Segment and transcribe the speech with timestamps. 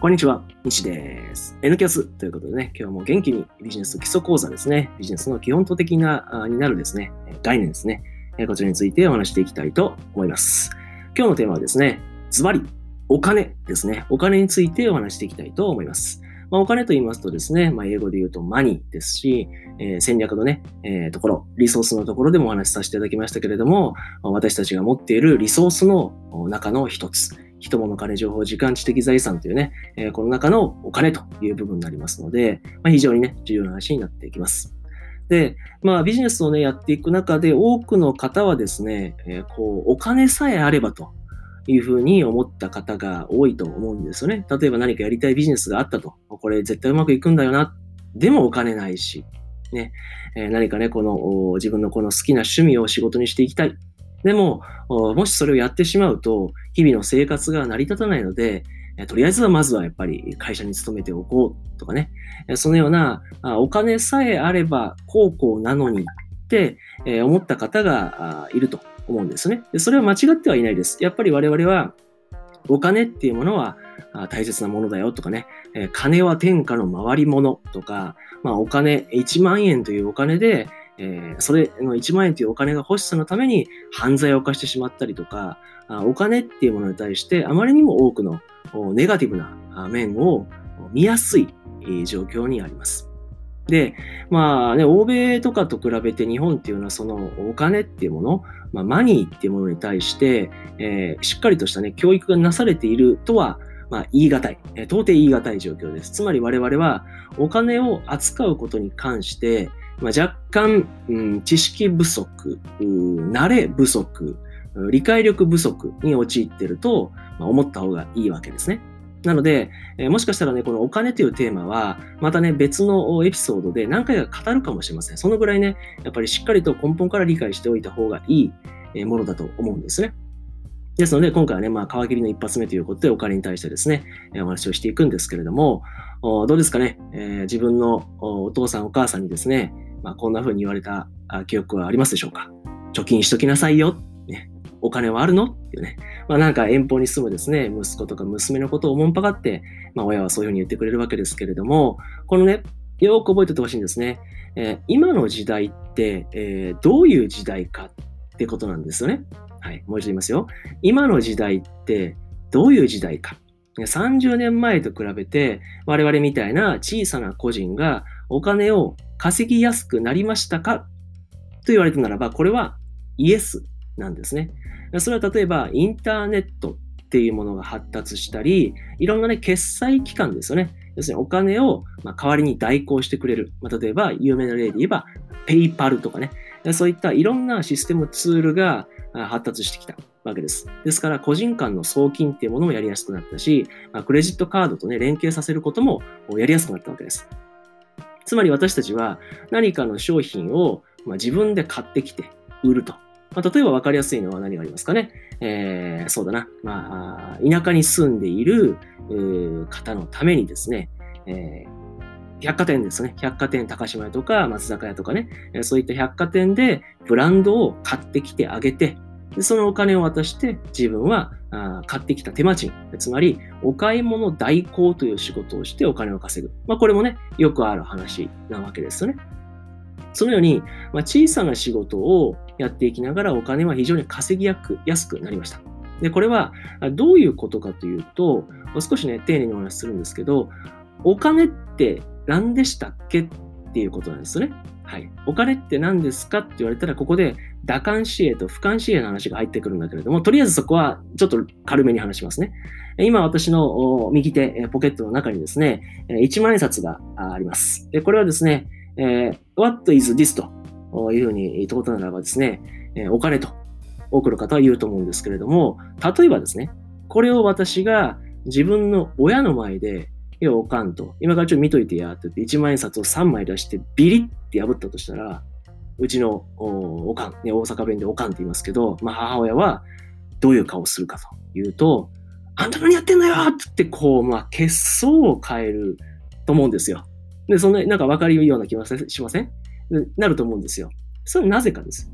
[0.00, 1.58] こんにちは、西です。
[1.60, 7.10] N キャスということでね、今日も元気にビジネス基礎講座ですね、ビジネスの基本と的な、になるですね、
[7.42, 8.04] 概念ですね、
[8.46, 10.70] こちらについてお話していきたいと思います。
[11.16, 12.00] 今日のテーマはですね、
[12.30, 12.62] ズバリ、
[13.08, 14.06] お金ですね。
[14.08, 16.22] お金についてお話していきたいと思います。
[16.52, 19.48] まあ、お金と言いますとですね、まあ、英語で言うとマニーですし、
[19.80, 26.12] えー、戦略のね、えー、ところ、リソースのところでもお話しさせていただきましたけれども、私たちが持っているリソースの
[26.48, 34.74] 中の一つ、人物金情報時間知的財産というね、えー、この中のお金という部分になりますので、まあ、非常にね、重要な話になっていきます。
[35.28, 41.12] で、まあビジネスをね、やっていく中で多くの方はですね、えー、こう、お金さえあればと
[41.66, 44.46] いうふうに思った方が多いと思うんですよね。
[44.50, 46.14] 例えば何かやりたいビジネスがあったと。
[46.28, 47.76] これ絶対うまくいくんだよな。
[48.14, 49.24] でもお金ないし。
[49.70, 49.92] ね、
[50.34, 53.76] えー、何かね、この自分のこの好きな趣味を仕事にしていきたい。
[54.24, 58.64] でも、もしそれをやってしまうと、日々の生活が成り立たないので、
[59.06, 62.10] とりあえずはまずはやっぱり会社に勤めておこうとかね、
[62.54, 66.04] そのようなお金さえあれば高校なのにっ
[66.48, 66.78] て
[67.22, 69.62] 思った方がいると思うんですね。
[69.76, 70.98] それは間違ってはいないです。
[71.00, 71.94] やっぱり我々は
[72.68, 73.76] お金っていうものは
[74.30, 75.46] 大切なものだよとかね、
[75.92, 80.68] 金は天下の回り物とか、まあ、お金、1万円というお金で
[80.98, 88.40] えー、それの1万円というお金が欲しさのために犯罪を犯してしまったりとか、お金っていうものに対してあまりにも多くの
[88.92, 89.56] ネガティブな
[89.88, 90.46] 面を
[90.92, 91.48] 見やすい
[92.04, 93.08] 状況にあります。
[93.68, 93.94] で、
[94.30, 103.58] まあね、欧米とかと比べて日本っていうのはそのお金っていうもの、まあ、マニーっていうものに対して、えー、しっかりとしたね、教育がなされているとは、
[103.90, 106.12] まあ、言い難い、えー、到底言い難い状況です。
[106.12, 107.04] つまり我々は
[107.36, 114.36] お金を扱うことに関して、まあ、若干、うん、知識不足、慣れ不足、
[114.90, 118.80] 理解力不足に陥ってると、まあ、思った方がいいわけですね。
[119.24, 125.16] なので、えー、もしかしたらね、このお金というテーマは、またね、別のエピソードで何回か語るかもしれません。
[125.16, 128.50] そのぐらいね、やっぱりしっかりと根本から理解しておいた方がい
[128.94, 130.14] いものだと思うんですね。
[130.96, 134.04] ですので、今回はね、まあ、皮切りの一発目ということで、お金に対してですね、
[134.36, 135.82] お話をしていくんですけれども、
[136.22, 139.72] どうですかね、えー、自分のお父さん、お母さんにですね、
[140.02, 141.08] まあ、こんな風に言われた
[141.46, 142.50] 記憶はありますでしょうか？
[142.92, 143.96] 貯金しときなさいよ。
[144.26, 144.50] ね、
[144.80, 145.44] お金はあるの？
[145.44, 145.96] っていうね。
[146.28, 149.62] まあなんか遠方に住むですね、息子とか娘のことをおもんぱかって、
[149.94, 152.62] まあ親はそういうふうに言ってくれるわけですけれども、このね、
[152.98, 154.18] よく覚えておいてほしいんですね。
[154.56, 157.90] えー、今の時代って、えー、どういう時代か
[158.34, 159.22] ってことなんですよね。
[159.60, 160.46] はい、もう一度言いますよ。
[160.82, 162.16] 今の時代って
[162.50, 163.36] どういう時代か。
[163.78, 170.86] 30年前と比べて我々みたいな小さな個人がお金を稼ぎやすくなりましたか？
[171.66, 172.76] と言われたならば、これは
[173.16, 173.64] イエス
[173.96, 174.50] なんですね。
[174.98, 180.74] それは例えばインターネットっていうものが発達したり、いろんなね、決済機関ですよね。
[180.96, 183.52] 要するにお金をま代わりに代行してくれる。
[183.60, 185.04] まあ、例えば、有名な例で言えば、
[185.46, 186.30] ペイパルとかね。
[186.72, 190.66] そういったいろんなシステムツールが発達してきたわけです。
[190.84, 196.02] ですから、個人間の送金っていうものもやりやすくなったし、まあ、クレジットカードとね、連携させることも
[196.36, 197.28] やりやすくなったわけです。
[198.28, 199.18] つまり私たちは
[199.50, 202.30] 何かの商品をま自分で買ってきて
[202.62, 202.92] 売ると。
[203.34, 205.10] まあ、例えば分かりやすいのは何がありますかね。
[205.40, 206.48] えー、そうだな。
[206.62, 208.76] まあ、田舎に住んでいる
[209.70, 210.90] 方のためにですね、
[211.26, 211.68] えー、
[212.40, 213.14] 百貨店ですね。
[213.18, 215.28] 百貨店高島屋とか松坂屋とかね、
[215.62, 218.98] そういった百貨店でブランドを買ってきてあげて、
[219.38, 226.52] でそのお金を渡して自分はあ買ってきた手間賃、つまりお買い物代行という仕事をしてお金を稼ぐ。
[226.66, 229.16] まあ、これもね、よくある話なわけですよね。
[230.12, 230.60] そのように、
[230.92, 235.60] まあ、小さな仕事をやっていきながらお金は非常に稼ぎやすくなりました。
[236.02, 236.52] で、これは
[236.94, 238.48] どういうことかというと、
[238.80, 240.50] 少しね、丁寧にお話しするんですけど、
[241.04, 243.28] お金って何でしたっけっ
[243.72, 244.52] ていうことなんですよね。
[244.82, 245.08] はい。
[245.26, 252.52] お金って何ですかって言われたら、ここで打艦紙幣と俯瞰紙幣の話が入ってくるんだけれども、とりあえずそこはちょっと軽めに話しますね。
[252.98, 257.88] 今私の右手、ポケットの中にですね、1万円札があります。
[258.04, 258.68] これはですね、
[259.56, 260.34] What is this?
[260.34, 262.60] というふうに言ったことならばですね、
[263.10, 263.48] お金と
[264.10, 266.70] 多くの方は言うと思うんですけれども、例えばですね、
[267.08, 270.08] これを私が自分の親の前で
[270.40, 271.16] いや、おかんと。
[271.20, 275.42] 今からちょっと見といてや、って言って1万円札を3枚出してビリって破ったとしたら、
[275.98, 279.82] うちのおかん、ね、大阪弁でおかんって言いますけど、まあ母親は
[280.40, 281.28] どういう顔をするかと
[281.58, 282.10] いうと、
[282.56, 285.96] あんた何やってんだよってって、こう、まあ、血相を変える
[286.44, 287.04] と思うんですよ。
[287.46, 289.50] で、そんな、なんか分かるような気がしません？
[290.16, 290.90] なると思うんですよ。
[291.24, 292.10] それはなぜかです。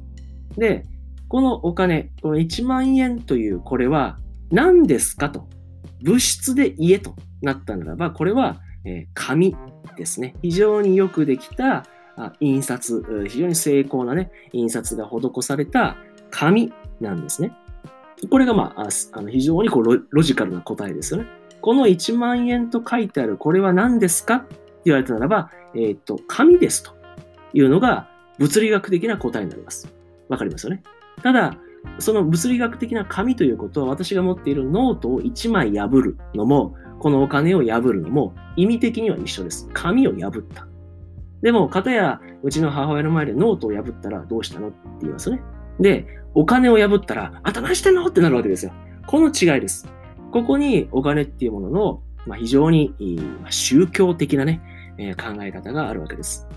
[0.57, 0.85] で、
[1.29, 4.19] このお金、この1万円というこれは
[4.51, 5.49] 何ですかと。
[6.03, 7.15] 物質で言えと。
[7.45, 9.55] なったならば、これは、えー、紙
[9.97, 10.35] ですね。
[10.43, 11.85] 非常によくできた
[12.41, 15.97] 印刷、非常に精巧なね、印刷が施された
[16.31, 17.53] 紙なんですね。
[18.31, 21.29] これが、まあ、あの非常にこうロジカルな答えですよね。
[21.61, 24.37] この1万円と書いてあるこれは何ですか？
[24.37, 24.57] って
[24.87, 26.93] 言われたならば、えっ、と、紙ですと
[27.53, 28.09] いうのが
[28.39, 29.93] 物理学的な答えになります。
[30.29, 30.83] わかりますよね？
[31.23, 31.57] ただ、
[31.99, 39.69] その物理学的な紙ということは私が持っているノートを1枚破るのも、このお金を破るのも意味的には一緒です。
[39.73, 40.67] 紙を破った。
[41.45, 45.43] でも、かたやうちの母親の前でノートを破ったらどうしたのって言いますよね。
[45.79, 48.73] で、お金を破ったら、あた何してんのってなるわけですよ。
[49.07, 49.87] この違いです。
[50.33, 52.95] ここにお金っていうものの、まあ、非常に、
[53.43, 54.63] まあ、宗教的なね、
[54.97, 56.49] えー、考え方があるわけです。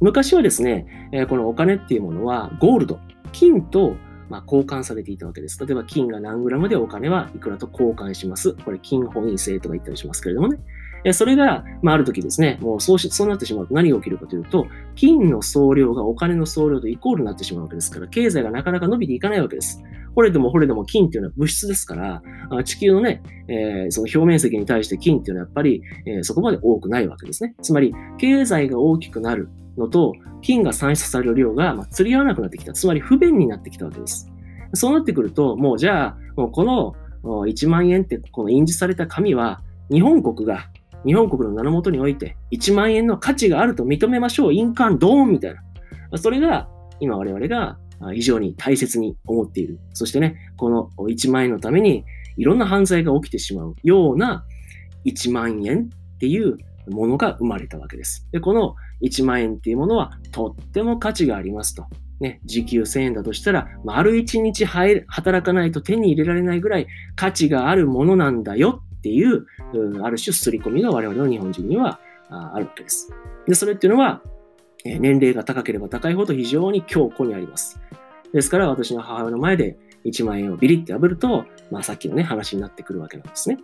[0.00, 2.98] 昔はですね、えー、このお金っていうものはゴールド、
[3.30, 3.94] 金と
[4.28, 5.64] まあ、交換されていたわけです。
[5.64, 8.52] 例えば金が何グラムでお金はいくらと交換します。
[8.64, 10.58] これ金本位制とか言ったりしますけれどもね。
[11.04, 19.82] えそれが、まあ、ある時ですね、もうそうし、そうなってしまうと何が起きるかというと、金の総量がお金の総量とイコールになってしまうわけですから、経済がなかなか伸びていかないわけです。
[20.14, 22.22] これでもこれでも金っていうのは物質ですから、
[22.64, 27.54] 地球のね、えー、その表面積に対して金っていうのはやっぱり、えー、そこまで多くないわけですね。
[27.62, 32.72] つまり、経済が大きくなるのと、金が産出される量が、まあ、釣り合わなくなってきた。
[32.72, 34.30] つまり不便になってきたわけです。
[34.74, 39.60] そうなってくると、もうじゃあ、もうこの1万円ってこの印字された紙は、
[39.90, 40.68] 日本国が
[41.06, 44.52] 日本国の名のもとにおいて1万円の価値があると認めましょう。
[44.52, 46.18] 印鑑ドーンみたいな。
[46.18, 46.68] それが
[47.00, 47.78] 今我々が
[48.12, 49.78] 非常に大切に思っている。
[49.92, 52.04] そしてね、この1万円のために
[52.36, 54.44] いろんな犯罪が起きてしまうような
[55.04, 56.58] 1万円っていう
[56.90, 58.26] ものが生まれたわけです。
[58.32, 61.86] で、この1万円っていうものはとっても価値がありますと。
[62.20, 69.46] ね、時給1000円だとしたら、丸1日働かないと手に入れられないぐらい価値があるものなんだよっていう、
[70.02, 72.00] ある種刷り込みが我々の日本人には
[72.30, 73.12] あるわけです。
[73.46, 74.22] で、それっていうのは、
[74.84, 77.80] 年齢が高ければ高いほど非常に強固にあります。
[78.32, 83.58] ですから私の母親の前で1万円をビリって破ると、まあさっきのね、話になってくるわけなんですね。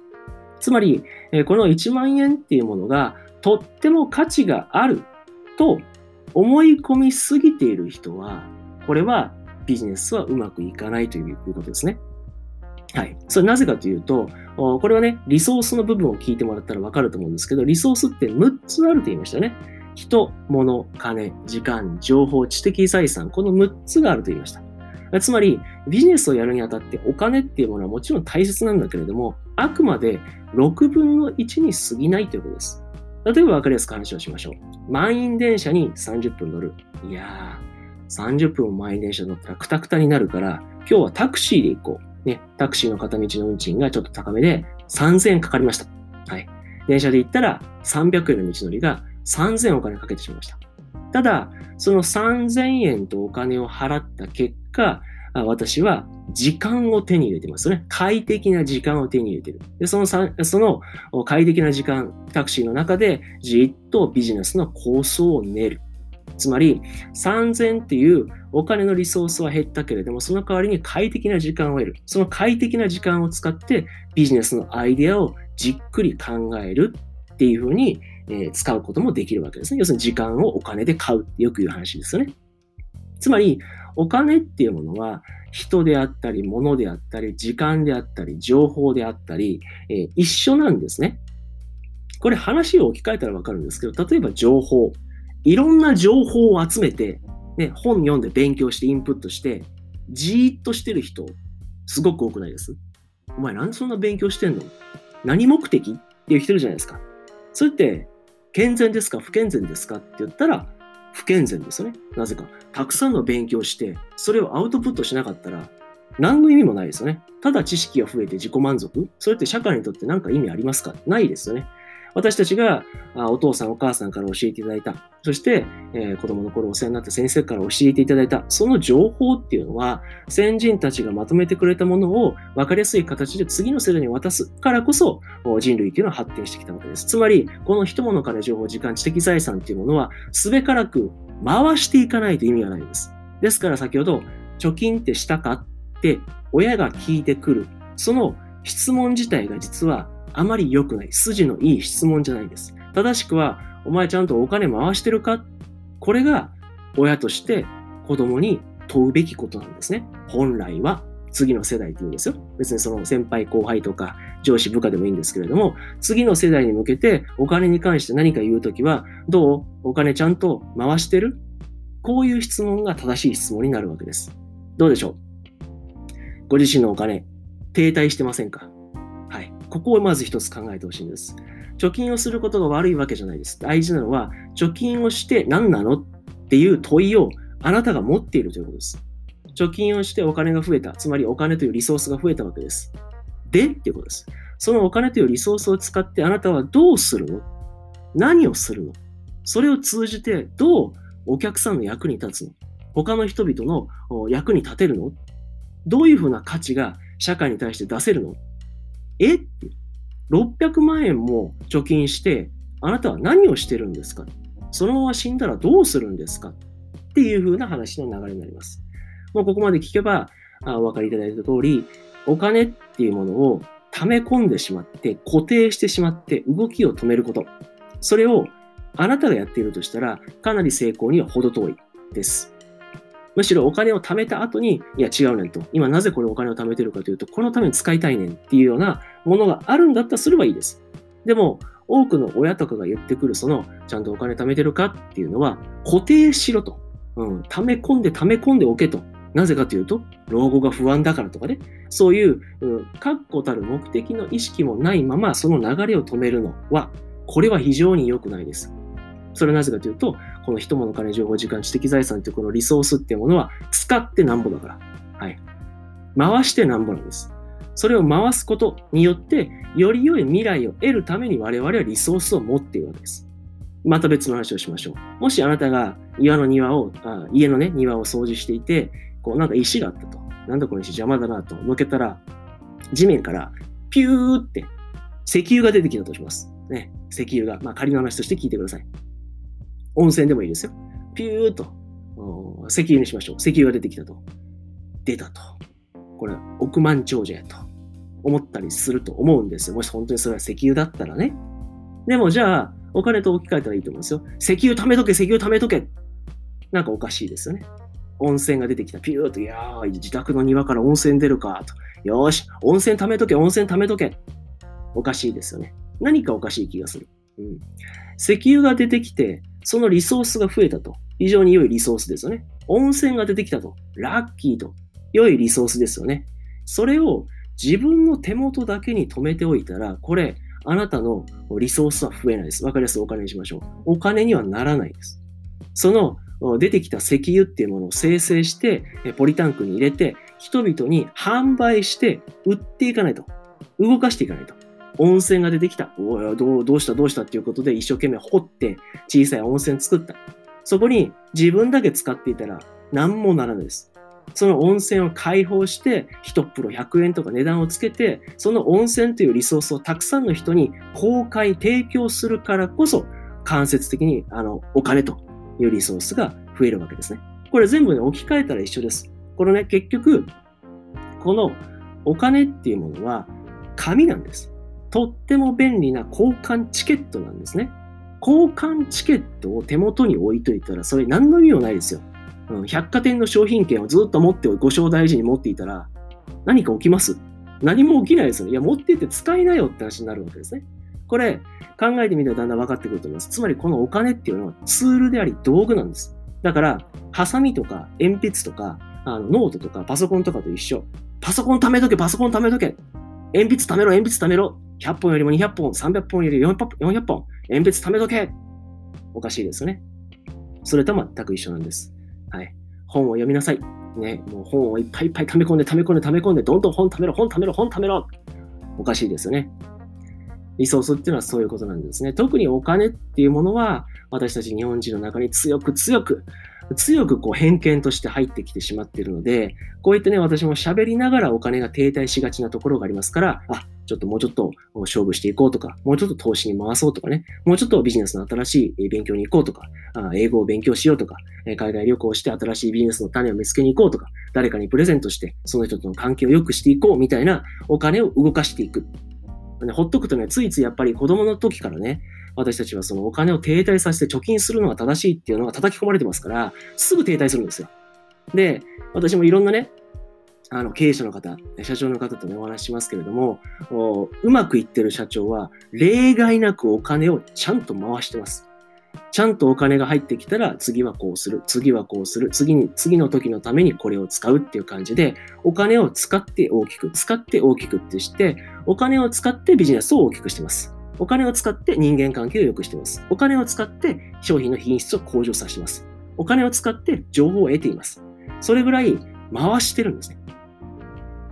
[0.61, 1.05] つまり、
[1.47, 5.03] この1万円っていうものがとっても価値がある
[5.57, 5.79] と
[6.33, 8.43] 思い込みすぎている人は、
[8.87, 9.33] これは
[9.67, 11.99] ビジネスはうまくいかないということですね。
[12.94, 13.17] はい。
[13.29, 19.55] それなぜかというと、これはね、リソースの部分を聞いてもらったらわかると思うんですけど、リソースって6つあると言いましたね。
[19.96, 24.62] 人、物、金、時間、情報、知的財産、この6つがあると言いました。
[25.20, 30.19] つまり、ビジネスをやるにあたってお金っていうものはもちろん大切なんだけれども、あくまで
[30.55, 32.82] 6分の1に過ぎないということです。
[33.25, 34.93] 例えば分かりやすく話をしましょう。
[34.93, 36.75] 満員電車に30分乗る。
[37.08, 42.13] いやー、30分も満員電車乗ったらクタクタになるから、今日はタクシーで行こう。
[42.25, 45.87] ね、タクシーの片道の運賃がちょっと高めで3000円かかりました。
[46.32, 46.49] はい。
[46.88, 50.59] 電車で行ったら300円の道のりが3000円お金かけてしまいました。
[51.12, 55.00] ただ、その3000円とお金を払った結果、
[55.35, 57.85] 私は時間を手に入れてますね。
[57.88, 59.61] 快適な時間を手に入れてる。
[59.79, 60.19] で、そのそ
[60.61, 60.81] の
[61.25, 65.81] 快適な時間、タクシーの中でじっとビジネスの構想を練る。
[66.37, 66.81] つまり、
[67.15, 71.97] 3000っていうお金のリソースは減ったけれども、その代わりに快適な時間を得る。
[72.06, 76.95] その快適な時間を使ってビジネスのアイデアをじっくり考える
[77.35, 79.78] っていうふうに、え、使うこともできるわけですね。
[79.78, 82.33] 要するに時間をお金で買うってよく言う話ですよね。
[83.21, 83.59] つまり、
[83.97, 91.21] お金っていうものは人であったり、物であったり、時間であったり、情報であったり、え、一緒なんですね。
[92.21, 94.93] これ話を置き換えたらわかるんですけど、例えば情報。
[95.45, 97.21] いろんな情報を集めて、
[97.59, 99.63] ね、本読んで勉強してインプットして、
[100.11, 101.27] じーっとしてる人、
[101.87, 102.75] すごく多くないです？
[103.37, 104.63] お前なんでそんな勉強してんの？
[105.25, 105.93] 何目的？
[105.93, 106.99] っていう人いるじゃないですか。
[107.53, 108.09] それって、
[108.53, 109.21] 健全ですか？
[109.21, 109.97] 不健全ですか？
[109.97, 110.67] って言ったら、
[111.13, 111.95] 不健全ですよね。
[112.17, 112.45] なぜか。
[112.73, 115.69] たくさんの勉強して、それをアウトプットしなかったら、
[116.19, 117.23] 何の意味もないですよね。
[117.43, 120.95] ただ知識が増えて自己満足それって社会にとって何か意味ありますか？
[121.07, 121.67] ないですよね。
[122.14, 122.85] 私たちが
[123.16, 135.21] お父さんお母さんから教えていただいた、そして、え、子供の頃お世話になった先生から教えていただいた、その情報っていうのは、先人たちがまとめてくれたものを分かりやすい形で次の世代に渡すからこそ、
[135.61, 137.06] 人類っていうのは発展してきたわけです。
[137.06, 141.11] つまり、この人物から情報、時間、知的財産っていうものは、すべからく
[141.44, 143.12] 回していかないと意味がないんです。
[143.40, 144.23] ですから先ほど、
[144.59, 145.66] 貯金ってしたかっ
[146.00, 146.21] て
[146.52, 147.66] 親が聞いてくる。
[147.97, 151.12] その質問自体が実はあまり良くない。
[151.12, 152.75] 筋のいい質問じゃないです。
[152.93, 155.45] 正しくは、お前ちゃんとお金回してるか？
[156.00, 156.53] これが
[156.97, 157.64] 親として
[158.07, 160.07] 子供に問うべきことなんですね。
[160.29, 161.03] 本来は。
[161.31, 162.35] 次の世代って言うんですよ。
[162.59, 169.88] 別にその先輩後輩とか上司部下でもいいんですけれども、次の世代に向けてお金に関して何か言うときは、どう？
[169.88, 171.37] お金ちゃんと回してる？
[172.03, 174.31] こういう質問が正しい質問になるわけです。
[174.76, 176.49] どうでしょう？
[176.49, 177.25] ご自身のお金、
[177.73, 178.71] 停滞してませんか？
[179.75, 181.35] ここをまず一つ考えてほしいんです。
[181.78, 183.59] 貯金をすることが悪いわけじゃないです。
[183.59, 186.04] 大事なのは、貯金をして何なのっ
[186.49, 187.28] ていう問いを
[187.61, 189.04] あなたが持っているということです。
[189.57, 190.93] 貯金をしてお金が増えた。
[190.93, 192.93] つまりお金というリソースが増えたわけです。
[193.50, 194.26] でっていうことです。
[194.59, 197.40] そのお金というリソースを使ってあなたはどうするの？
[198.14, 198.93] 何をするの？
[199.43, 200.93] それを通じてどう
[201.26, 202.52] お客さんの役に立つの？
[202.95, 203.88] 他の人々の
[204.28, 205.11] 役に立てるの？
[205.85, 208.35] どういうふうな価値が社会に対して出せるの？
[209.18, 209.35] え？
[209.35, 209.47] って
[210.30, 214.25] 600万円も貯金して、あなたは何をしてるんですか？
[214.71, 216.49] そのまま死んだらどうするんですか？
[216.49, 216.52] っ
[217.14, 218.83] ていう風な話の流れになります。
[219.33, 220.28] もうここまで聞けば
[220.64, 221.85] あお分かりいただいた通り、
[222.26, 227.44] お金っていうものを溜め込んでしまって、固定してしまって動きを止めること。
[228.00, 228.47] それを
[228.97, 231.76] あなたがやっているとしたら、かなり成功には程遠い
[232.12, 232.53] です。
[233.37, 235.62] むしろお金を貯めた後に、いや違うねんと。
[235.73, 240.83] 今なぜこれお金を貯めてるかというと、このために使いたいねんっていうようなものがあるんだったらすればいいです。
[241.25, 246.79] でも、多くの親とかが言ってくる、その、ちゃんとお金貯めてるかっていうのは、固定しろと。
[247.17, 249.03] うん、溜め込んで溜め込んでおけと。
[249.35, 251.59] なぜかというと、老後が不安だからとかね、
[251.91, 256.91] そういう、うん、確固たる目的の意識もないまま、その流れを止めるのは、
[257.26, 258.73] これは非常に良くないです。
[259.35, 264.79] それはなぜかというと、この人物金情報時間知的財産というこのリソースっていうものは使ってなんぼだから。
[265.19, 265.38] はい。
[266.17, 267.33] 回してなんぼなんです。
[267.75, 273.29] それを回すことによって、より良い未来を得るために我々はリソースを持っているわけです。
[273.85, 274.95] また別の話をしましょう。
[275.21, 280.19] もしあなたが岩の庭を、あ家のね、庭を掃除していて、こうなんか石があったと。
[280.49, 281.57] なんだこの石邪魔だなと。
[281.57, 282.21] のけたら、
[282.93, 283.50] 地面から
[283.91, 284.64] ピューって
[285.26, 286.50] 石油が出てきたとします。
[286.71, 286.93] ね。
[287.11, 287.61] 石油が。
[287.62, 288.87] まあ仮の話として聞いてください。
[289.95, 290.73] 温泉でもいいですよ。
[291.15, 291.73] ピューと、
[292.69, 293.37] 石油にしましょう。
[293.39, 294.23] 石油が出てきたと。
[295.05, 295.41] 出たと。
[296.19, 297.57] これ、億万長者やと
[298.23, 299.77] 思ったりすると思うんですよ。
[299.77, 301.35] もし本当にそれは石油だったらね。
[302.07, 304.23] でもじゃあ、お金と置き換えたらいいと思うんですよ。
[304.41, 305.89] 石油貯めとけ、石油貯めとけ。
[306.73, 307.65] なんかおかしいですよね。
[308.19, 309.01] 温泉が出てきた。
[309.01, 311.65] ピューと、いやー、自宅の庭から温泉出るか。
[311.67, 311.75] と。
[312.09, 314.17] よし、温泉貯めとけ、温泉貯めとけ。
[314.95, 315.75] おかしいですよね。
[316.01, 317.09] 何かおかしい気がする。
[317.39, 317.59] うん。
[318.19, 320.94] 石油が出てきて、そのリソースが増えたと。
[321.18, 322.44] 非常に良いリソースですよね。
[322.68, 323.75] 温泉が出てきたと。
[323.97, 324.75] ラッキーと。
[325.12, 326.26] 良いリソースですよね。
[326.64, 327.26] それを
[327.62, 331.25] 自分の手元だけに留めておいたら、これ、あなたの
[331.59, 332.64] リソースは増えないです。
[332.64, 333.61] わかりやすいお金にしましょう。
[333.85, 335.21] お金にはならないです。
[335.75, 336.16] その
[336.59, 338.83] 出てきた石油っていうものを生成して、
[339.16, 343.25] ポリタンクに入れて、人々に販売して売っていかないと。
[343.78, 344.54] 動かしていかないと。
[344.99, 345.91] 温泉が出てきた。
[345.99, 348.77] おいどうどうしたどうしたっていうことで一生懸命掘って
[349.09, 350.15] 小さい温泉作った。
[350.65, 352.59] そこに自分だけ使っていたら
[352.93, 353.93] 何もならないです。
[354.33, 363.05] その温泉を開放して、1プロ100円とか値段をつけて、その温泉というリソースをたくさんの人に公開、提供するからこそ、
[363.45, 365.19] 間接的にあのお金と
[365.61, 367.21] いうリソースが増えるわけですね。
[367.51, 369.13] これ全部ね、置き換えたら一緒です。
[369.37, 370.25] これね、結局、
[371.23, 371.51] この
[372.05, 373.27] お金っていうものは
[373.77, 374.53] 紙なんです。
[374.95, 377.69] とっても便利な交換チケットなんですね。
[378.21, 382.01] 交換チケットを手元に置いといたら、それ何の意味もないですよ。
[382.49, 385.89] うん、百貨店の商品券をずっと持ってご賞大事に持っていたら、
[386.45, 387.19] 何か起きます？
[387.61, 388.53] 何も起きないですよね。
[388.53, 390.65] いや、持っていて使いなよって話になるわけですね。
[391.09, 391.41] これ、
[391.77, 393.31] 考えてみたらだんだん分かってくると思います。
[393.31, 396.17] つまり、このお金っていうのはツールであり道具なんです。
[396.43, 396.79] だから、
[397.11, 400.85] ハサミとか鉛筆とか、あのノートとかパソコンとかと一緒。
[401.21, 402.77] パソコン貯めとけ、パソコン貯めとけ。
[403.35, 404.57] 鉛筆貯めろ、鉛筆貯めろ。
[404.81, 408.31] 100本よりも200本、300本より400本、鉛筆貯めとけ
[409.14, 409.83] おかしいですよね。
[410.64, 411.95] それと全く一緒なんです。
[412.31, 412.54] はい。
[412.87, 413.61] 本を読みなさい。
[413.97, 418.09] ね、もう本をいっぱいいっぱい溜め込んで、溜め込んで、溜め込んで、どんどん本貯めろ、本貯めろ、本貯めろ
[418.78, 419.50] おかしいですよね。
[420.59, 422.12] リソースっていうのはそういうことなんですね。
[422.12, 426.25] 特にお金っていうものは、私たち日本人の中に強く強く
[426.76, 439.62] 強くこう偏見として入ってきてしまっているので、こういってね、私も喋りながらお金が停滞しがちなところがありますから、あ、ちょっともうちょっと勝負していこうとか、もうちょっと投資に回そうとかね、もうちょっとビジネスの新しい勉強に行こうとか、
[440.14, 441.17] 英語を勉強しようとか、
[441.57, 448.87] 海外旅行して新しいビジネスの種を見つけに行こうとか、誰かにプレゼントして、その人との関係を良くしていこうみたいなお金を動かしていく。
[449.73, 452.03] ほっとくとね、ついついやっぱり子供の時からね、
[452.37, 457.69] 私たちはそのお金を停滞させて貯金するのが正しいっていうのが叩き込まれてますから、すぐ停滞するんですよ。
[458.35, 458.62] で、
[458.93, 459.71] 私もいろんなね、
[460.56, 463.40] あの経営者の方、社長の方とね、お話ししますけれども、
[464.23, 468.49] うまくいってる社長は、例外なくお金をちゃんと回してます。
[469.11, 480.73] ちゃんとお金が入ってきたら、次はこうする、次はこうする、次に、次の時のためにこれを使うっていう感じで、お金を使って大きく、使って大きくってして、お金を使ってビジネスを大きくしてます。
[481.00, 483.02] お金を使って人間関係を良くしてます。
[483.11, 485.84] お金を使って商品の品質を向上させてます。
[486.16, 488.04] お金を使って情報を得ています。
[488.40, 488.96] それぐらい
[489.34, 490.18] 回してるんですね。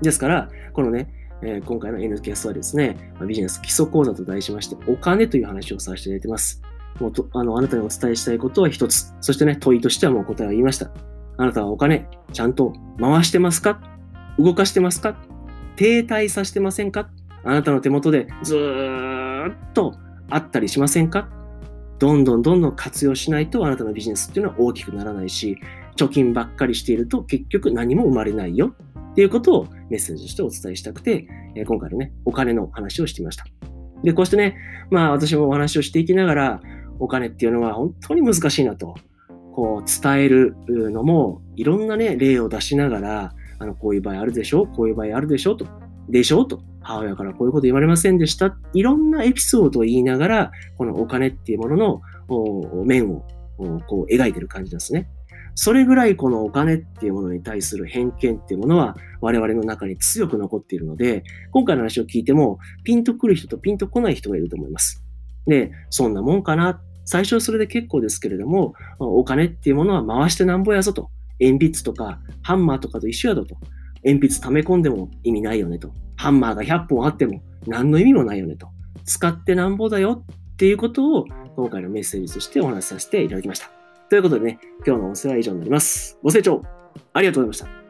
[0.02, 1.08] ですから、このね、
[1.42, 6.62] えー、今回の N キャストはですね、ビジネス基礎講座と題しまして、お金という話をさせていただいてます。
[7.00, 9.14] もうとあのあなたにお伝えしたいことは一つ。
[9.20, 10.90] そしてね、問いとしてはもう答えを言いました。
[11.38, 13.80] あなたはお金、ちゃんと回してますか？
[14.38, 15.16] 動かしてますか？
[15.76, 17.08] 停滞させてませんか？
[17.44, 19.94] あなたの手元でずーっと
[20.30, 21.28] あったりしませんか？
[21.98, 25.58] どんどんどんどん活用しないとあなたのビジネスっていうのは大きくならないし、
[25.96, 28.74] 貯金ばっかりしていると結局何も生まれないよ
[29.12, 33.44] っていうことをメッセージとしてお伝えしたくて、え今回のね、お金の話をしてみました。
[34.02, 34.56] で、こうしてね、
[34.90, 36.60] まあ私もお話をしていきながら、
[36.98, 38.94] お金っていうのは本当に難しいなと、
[39.54, 45.66] こう伝えるのも、いろんなね、例を出しながら、あの、こういう場合あるでしょこういう場合あるでしょと、
[46.08, 48.56] でしょと、母親からこういうこと言われませんでした。
[48.72, 53.24] いろんなエピソードを言いながら、このお金っていうものの面を
[53.86, 55.08] こう描いてる感じですね。
[55.54, 65.04] それぐらいこのお金っていうものに対する偏見っていうものは我々の中に強く残っているので、今回の話を聞いてもピンとくる人とピンとこない人がいると思います。
[65.46, 66.80] で、そんなもんかな。
[67.04, 71.10] 最初はそれで結構ですけれども、お金っていうものは回してなんぼやぞと。
[71.40, 73.56] 鉛筆とかハンマーとかと一緒やぞと。
[74.04, 75.92] 鉛筆溜め込んでも意味ないよねと。
[76.16, 78.68] ハンマーが100本あっても何の意味もないよねと。
[79.04, 83.81] 使ってなんぼだよっていうことを今回のメッセージとしてお話しさせていただきました。
[84.12, 86.18] ということでね、今日の音声は以上になります。
[86.22, 86.62] ご清聴
[87.14, 87.81] ありがとうございました。